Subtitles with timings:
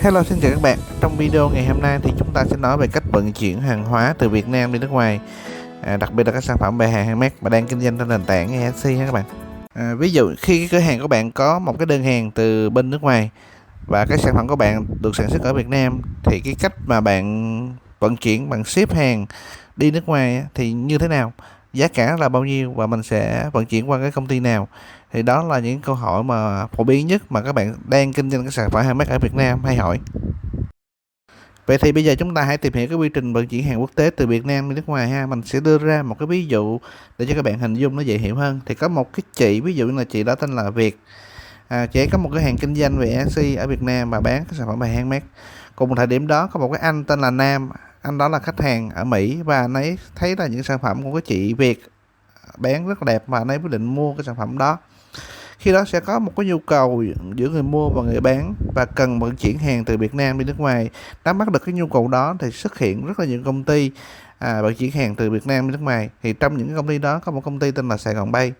[0.00, 0.78] Hello xin chào các bạn.
[1.00, 3.84] Trong video ngày hôm nay thì chúng ta sẽ nói về cách vận chuyển hàng
[3.84, 5.20] hóa từ Việt Nam đi nước ngoài
[5.82, 8.08] à, Đặc biệt là các sản phẩm bày hàng handmade mà đang kinh doanh trên
[8.08, 9.24] nền tảng Etsy ha các bạn.
[9.74, 12.70] À, Ví dụ khi cái cửa hàng của bạn có một cái đơn hàng từ
[12.70, 13.30] bên nước ngoài
[13.86, 16.74] Và cái sản phẩm của bạn được sản xuất ở Việt Nam Thì cái cách
[16.86, 19.26] mà bạn vận chuyển bằng ship hàng
[19.76, 21.32] đi nước ngoài thì như thế nào?
[21.72, 22.72] Giá cả là bao nhiêu?
[22.72, 24.68] Và mình sẽ vận chuyển qua cái công ty nào?
[25.12, 28.30] Thì đó là những câu hỏi mà phổ biến nhất mà các bạn đang kinh
[28.30, 30.00] doanh các sản phẩm handmade ở Việt Nam hay hỏi
[31.66, 33.80] Vậy thì bây giờ chúng ta hãy tìm hiểu cái quy trình vận chuyển hàng
[33.80, 35.26] quốc tế từ Việt Nam đi nước ngoài ha.
[35.26, 36.78] Mình sẽ đưa ra một cái ví dụ
[37.18, 38.60] để cho các bạn hình dung nó dễ hiểu hơn.
[38.66, 40.98] Thì có một cái chị, ví dụ như là chị đó tên là Việt.
[41.68, 44.44] À, chị có một cái hàng kinh doanh về Etsy ở Việt Nam và bán
[44.44, 45.26] cái sản phẩm bài handmade.
[45.76, 47.70] Cùng một thời điểm đó có một cái anh tên là Nam
[48.02, 51.02] anh đó là khách hàng ở Mỹ và anh ấy thấy là những sản phẩm
[51.02, 51.82] của cái chị Việt
[52.56, 54.78] bán rất là đẹp và anh ấy quyết định mua cái sản phẩm đó
[55.68, 57.04] khi đó sẽ có một cái nhu cầu
[57.34, 60.44] giữa người mua và người bán và cần vận chuyển hàng từ Việt Nam đi
[60.44, 60.90] nước ngoài.
[61.24, 63.90] Nắm bắt được cái nhu cầu đó thì xuất hiện rất là nhiều công ty
[64.38, 66.10] à, vận chuyển hàng từ Việt Nam đi nước ngoài.
[66.22, 68.52] Thì trong những công ty đó có một công ty tên là Sài Gòn Bay.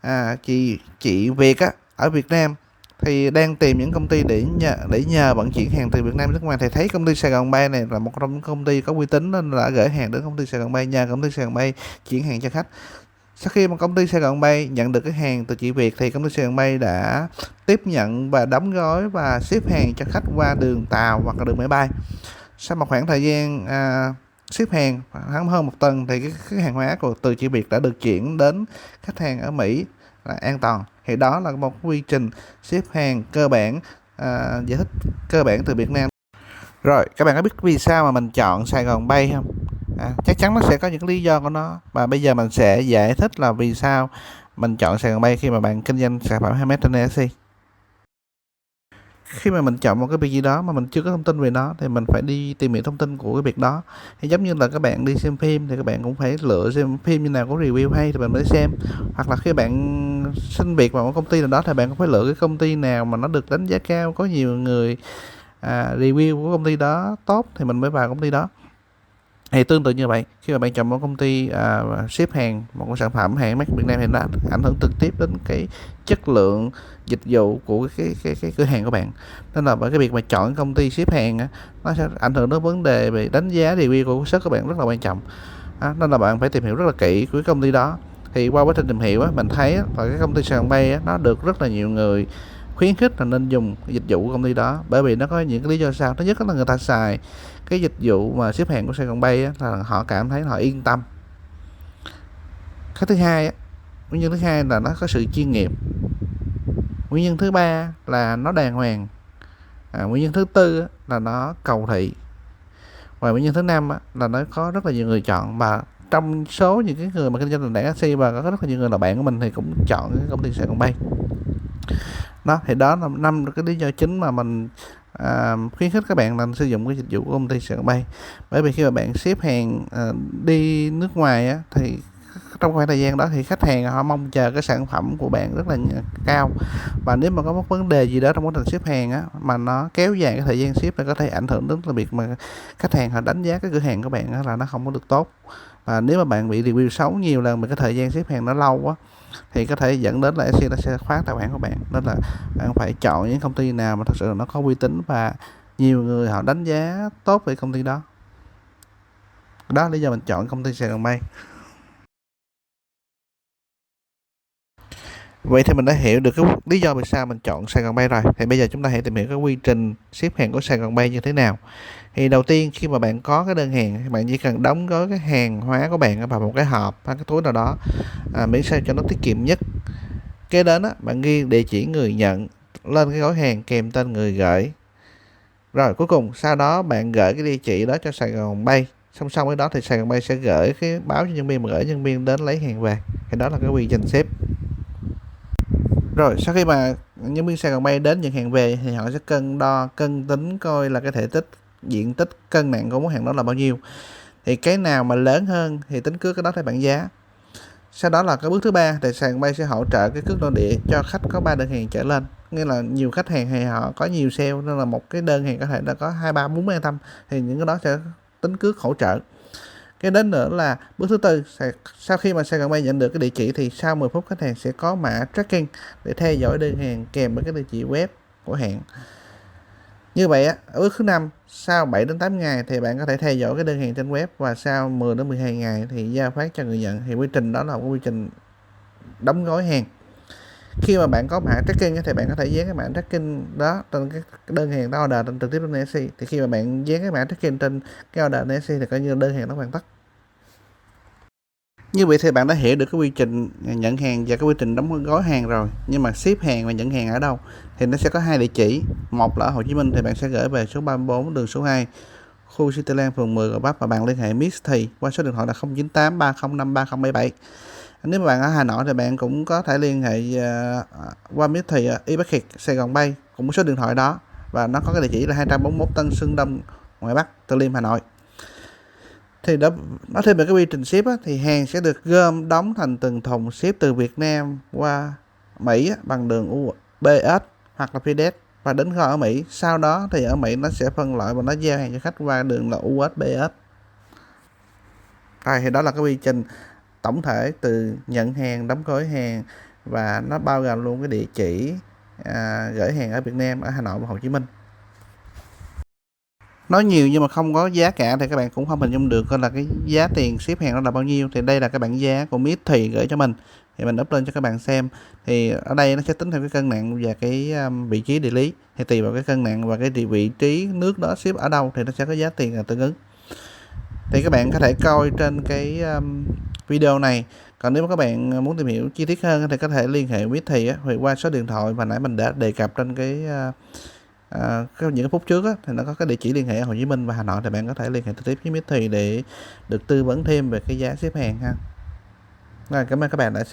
[0.00, 2.54] À, chị chị Việt á ở Việt Nam
[3.00, 6.14] thì đang tìm những công ty để nhờ để nhờ vận chuyển hàng từ Việt
[6.14, 6.58] Nam nước ngoài.
[6.60, 8.92] Thì thấy công ty Sài Gòn Bay này là một trong những công ty có
[8.92, 11.30] uy tín nên là gửi hàng đến công ty Sài Gòn Bay nhờ công ty
[11.30, 11.72] Sài Gòn Bay
[12.08, 12.66] chuyển hàng cho khách
[13.42, 15.94] sau khi mà công ty Sài Gòn Bay nhận được cái hàng từ chị Việt
[15.98, 17.28] thì công ty Sài Gòn Bay đã
[17.66, 21.44] tiếp nhận và đóng gói và ship hàng cho khách qua đường tàu hoặc là
[21.44, 21.88] đường máy bay.
[22.58, 24.14] Sau một khoảng thời gian à,
[24.50, 27.68] ship hàng khoảng hơn một tuần thì cái, cái hàng hóa của từ chị Việt
[27.68, 28.64] đã được chuyển đến
[29.02, 29.84] khách hàng ở Mỹ
[30.24, 30.84] là an toàn.
[31.06, 32.30] Thì đó là một quy trình
[32.62, 33.80] ship hàng cơ bản
[34.16, 34.88] à, giải thích
[35.30, 36.08] cơ bản từ Việt Nam.
[36.82, 39.61] Rồi các bạn có biết vì sao mà mình chọn Sài Gòn Bay không?
[40.02, 41.80] À, chắc chắn nó sẽ có những lý do của nó.
[41.92, 44.10] Và bây giờ mình sẽ giải thích là vì sao
[44.56, 47.28] mình chọn sàn Bay khi mà bạn kinh doanh sản phẩm handmade trên Etsy
[49.32, 51.40] khi mà mình chọn một cái việc gì đó mà mình chưa có thông tin
[51.40, 53.82] về nó thì mình phải đi tìm hiểu thông tin của cái việc đó.
[54.20, 56.70] Thì giống như là các bạn đi xem phim thì các bạn cũng phải lựa
[56.70, 58.70] xem phim như nào có review hay thì mình mới xem.
[59.14, 61.98] Hoặc là khi bạn xin việc vào một công ty nào đó thì bạn cũng
[61.98, 64.96] phải lựa cái công ty nào mà nó được đánh giá cao có nhiều người
[65.60, 68.48] à, review của công ty đó tốt thì mình mới vào công ty đó
[69.52, 72.64] thì tương tự như vậy khi mà bạn chọn một công ty à, ship hàng
[72.74, 74.18] một cái sản phẩm hàng made Việt Nam thì nó
[74.50, 75.68] ảnh hưởng trực tiếp đến cái
[76.06, 76.70] chất lượng
[77.06, 79.10] dịch vụ của cái cái cái, cái cửa hàng của bạn.
[79.54, 81.48] Nên là bởi cái việc mà chọn công ty ship hàng á,
[81.84, 84.68] nó sẽ ảnh hưởng đến vấn đề về đánh giá review của shop của bạn
[84.68, 85.20] rất là quan trọng.
[85.80, 87.98] À, nên là bạn phải tìm hiểu rất là kỹ của cái công ty đó.
[88.34, 90.68] Thì qua quá trình tìm hiểu á, mình thấy á, là cái công ty sàn
[90.68, 92.26] bay á, nó được rất là nhiều người
[92.74, 94.84] khuyến khích là nên dùng dịch vụ của công ty đó.
[94.88, 96.14] Bởi vì nó có những cái lý do sao.
[96.14, 97.18] Thứ nhất là người ta xài
[97.72, 100.42] cái dịch vụ mà xếp hàng của Sài Gòn Bay á, là họ cảm thấy
[100.42, 101.02] họ yên tâm.
[102.94, 103.52] Cái thứ hai á,
[104.10, 105.72] nguyên nhân thứ hai là nó có sự chuyên nghiệp.
[107.10, 109.08] Nguyên nhân thứ ba là nó đàng hoàng.
[109.92, 112.12] À, nguyên nhân thứ tư á, là nó cầu thị.
[113.20, 115.58] Và nguyên nhân thứ năm á, là nó có rất là nhiều người chọn.
[115.58, 118.62] Và trong số những cái người mà kinh doanh nền tảng taxi và có rất
[118.62, 120.78] là nhiều người là bạn của mình thì cũng chọn cái công ty Sài Gòn
[120.78, 120.94] Bay.
[122.44, 124.68] Đó thì đó là năm cái lý do chính mà mình
[125.12, 127.86] à, khuyến khích các bạn nên sử dụng cái dịch vụ của công ty sân
[127.86, 128.04] bay.
[128.50, 130.12] Bởi vì khi mà bạn xếp hàng à,
[130.44, 131.98] đi nước ngoài á, thì
[132.60, 135.28] trong khoảng thời gian đó thì khách hàng họ mong chờ cái sản phẩm của
[135.28, 135.76] bạn rất là
[136.26, 136.50] cao.
[137.04, 139.22] Và nếu mà có một vấn đề gì đó trong quá trình ship hàng á
[139.40, 141.94] mà nó kéo dài cái thời gian ship thì có thể ảnh hưởng đến cái
[141.94, 142.36] việc mà
[142.78, 144.90] khách hàng họ đánh giá cái cửa hàng của bạn á, là nó không có
[144.90, 145.28] được tốt.
[145.84, 148.44] Và nếu mà bạn bị review xấu nhiều lần mà cái thời gian ship hàng
[148.44, 148.94] nó lâu quá
[149.52, 151.78] thì có thể dẫn đến là SC nó sẽ khóa tài khoản của bạn.
[151.92, 152.14] Nên là
[152.56, 155.00] bạn phải chọn những công ty nào mà thật sự là nó có uy tín
[155.06, 155.34] và
[155.78, 158.02] nhiều người họ đánh giá tốt về công ty đó.
[159.68, 161.20] Đó là lý do mình chọn công ty Sài Gòn Bay
[165.44, 167.94] Vậy thì mình đã hiểu được cái lý do vì sao mình chọn Sài Gòn
[167.94, 168.22] Bay rồi.
[168.36, 170.78] Thì bây giờ chúng ta hãy tìm hiểu cái quy trình xếp hàng của Sài
[170.78, 171.58] Gòn Bay như thế nào.
[172.14, 175.08] Thì đầu tiên khi mà bạn có cái đơn hàng, bạn chỉ cần đóng gói
[175.08, 177.76] cái hàng hóa của bạn vào một cái hộp hay cái túi nào đó,
[178.34, 179.58] à, miễn sao cho nó tiết kiệm nhất.
[180.50, 182.48] Kế đến á, bạn ghi địa chỉ người nhận
[182.84, 184.72] lên cái gói hàng kèm tên người gửi.
[185.72, 188.86] Rồi cuối cùng sau đó bạn gửi cái địa chỉ đó cho Sài Gòn Bay.
[189.18, 191.62] Song song với đó thì Sài Gòn Bay sẽ gửi cái báo cho nhân viên
[191.62, 192.96] mà gửi nhân viên đến lấy hàng về.
[193.30, 194.26] Thì đó là cái quy trình xếp
[196.16, 199.10] rồi, sau khi mà những viên xe còn Bay đến nhận hàng về thì họ
[199.10, 201.48] sẽ cân đo, cân tính coi là cái thể tích,
[201.82, 203.78] diện tích cân nặng của món hàng đó là bao nhiêu.
[204.44, 207.08] Thì cái nào mà lớn hơn thì tính cước cái đó theo bảng giá.
[207.92, 210.40] Sau đó là cái bước thứ ba, thì sàn bay sẽ hỗ trợ cái cước
[210.40, 212.24] nội địa cho khách có ba đơn hàng trở lên.
[212.50, 215.44] Nghĩa là nhiều khách hàng thì họ có nhiều sale, nên là một cái đơn
[215.44, 216.98] hàng có thể là có hai, ba, bốn mươi tâm
[217.30, 217.98] thì những cái đó sẽ
[218.40, 219.18] tính cước hỗ trợ
[220.02, 221.42] cái đến nữa là bước thứ tư
[221.98, 224.26] sau khi mà Sài Gòn Bay nhận được cái địa chỉ thì sau 10 phút
[224.28, 225.64] khách hàng sẽ có mã tracking
[226.04, 228.06] để theo dõi đơn hàng kèm với cái địa chỉ web
[228.44, 228.80] của hãng.
[230.14, 233.06] Như vậy á, ở bước thứ năm, sau 7 đến 8 ngày thì bạn có
[233.06, 236.12] thể theo dõi cái đơn hàng trên web và sau 10 đến 12 ngày thì
[236.12, 238.28] giao phát cho người nhận thì quy trình đó là một quy trình
[239.20, 239.84] đóng gói hàng
[240.80, 243.82] khi mà bạn có mã tracking thì bạn có thể dán cái mã tracking đó
[243.92, 246.88] trên cái đơn hàng đó order trên trực tiếp trên Etsy thì khi mà bạn
[246.88, 247.80] dán cái mã tracking trên
[248.12, 249.84] cái order trên Etsy thì coi như đơn hàng nó hoàn tất.
[251.92, 254.54] Như vậy thì bạn đã hiểu được cái quy trình nhận hàng và cái quy
[254.58, 255.68] trình đóng gói hàng rồi.
[255.86, 257.38] Nhưng mà ship hàng và nhận hàng ở đâu
[257.78, 258.82] thì nó sẽ có hai địa chỉ.
[259.10, 261.62] Một là ở Hồ Chí Minh thì bạn sẽ gửi về số 34 đường số
[261.62, 261.86] 2
[262.46, 263.78] khu Cityland phường 10 Gò Vấp.
[263.78, 267.32] Và bạn liên hệ Miss Thì qua số điện thoại là 098 305 3077
[268.04, 270.86] nếu mà bạn ở Hà Nội thì bạn cũng có thể liên hệ uh,
[271.34, 274.18] qua miết Thì uh, e Sài Gòn Bay cũng số điện thoại đó
[274.52, 276.60] và nó có cái địa chỉ là 241 Tân Sơn Đông
[277.00, 278.00] Ngoại Bắc Từ Liêm Hà Nội.
[279.42, 279.68] Thì đó
[280.08, 282.96] nói thêm về cái quy trình ship á, thì hàng sẽ được gom đóng thành
[282.96, 285.14] từng thùng ship từ Việt Nam qua
[285.58, 287.44] Mỹ á, bằng đường UPS
[287.76, 288.32] hoặc là FedEx
[288.62, 291.42] và đến kho ở Mỹ sau đó thì ở Mỹ nó sẽ phân loại và
[291.42, 293.52] nó giao hàng cho khách qua đường là USPS
[295.44, 296.44] rồi thì đó là cái quy trình
[297.02, 299.42] tổng thể từ nhận hàng đóng gói hàng
[299.84, 301.74] và nó bao gồm luôn cái địa chỉ
[302.24, 304.42] à, gửi hàng ở Việt Nam ở Hà Nội và Hồ Chí Minh.
[306.68, 309.08] Nói nhiều nhưng mà không có giá cả thì các bạn cũng không hình dung
[309.08, 311.28] được coi là cái giá tiền ship hàng nó là bao nhiêu.
[311.34, 313.34] Thì đây là cái bảng giá của Mít thì gửi cho mình.
[313.78, 314.88] Thì mình up lên cho các bạn xem.
[315.26, 318.18] Thì ở đây nó sẽ tính theo cái cân nặng và cái um, vị trí
[318.18, 318.52] địa lý.
[318.76, 321.72] Thì tùy vào cái cân nặng và cái vị trí nước đó ship ở đâu
[321.74, 322.92] thì nó sẽ có giá tiền là tương ứng
[324.12, 326.24] thì các bạn có thể coi trên cái um,
[326.68, 327.24] video này
[327.58, 329.86] còn nếu mà các bạn ờ, muốn tìm hiểu chi tiết hơn thì có thể
[329.86, 332.76] liên hệ với thì hoặc qua số điện thoại mà nãy mình đã đề cập
[332.76, 333.54] trên cái uh,
[334.30, 336.74] à, những phút trước á, thì nó có cái địa chỉ liên hệ ở Hồ
[336.74, 338.64] Chí Minh và Hà Nội thì bạn có thể liên hệ trực tiếp với Mít
[338.68, 339.22] Thì để
[339.68, 341.52] được tư vấn thêm về cái giá xếp hàng ha.
[342.70, 343.50] Rồi, cảm ơn các bạn đã xem.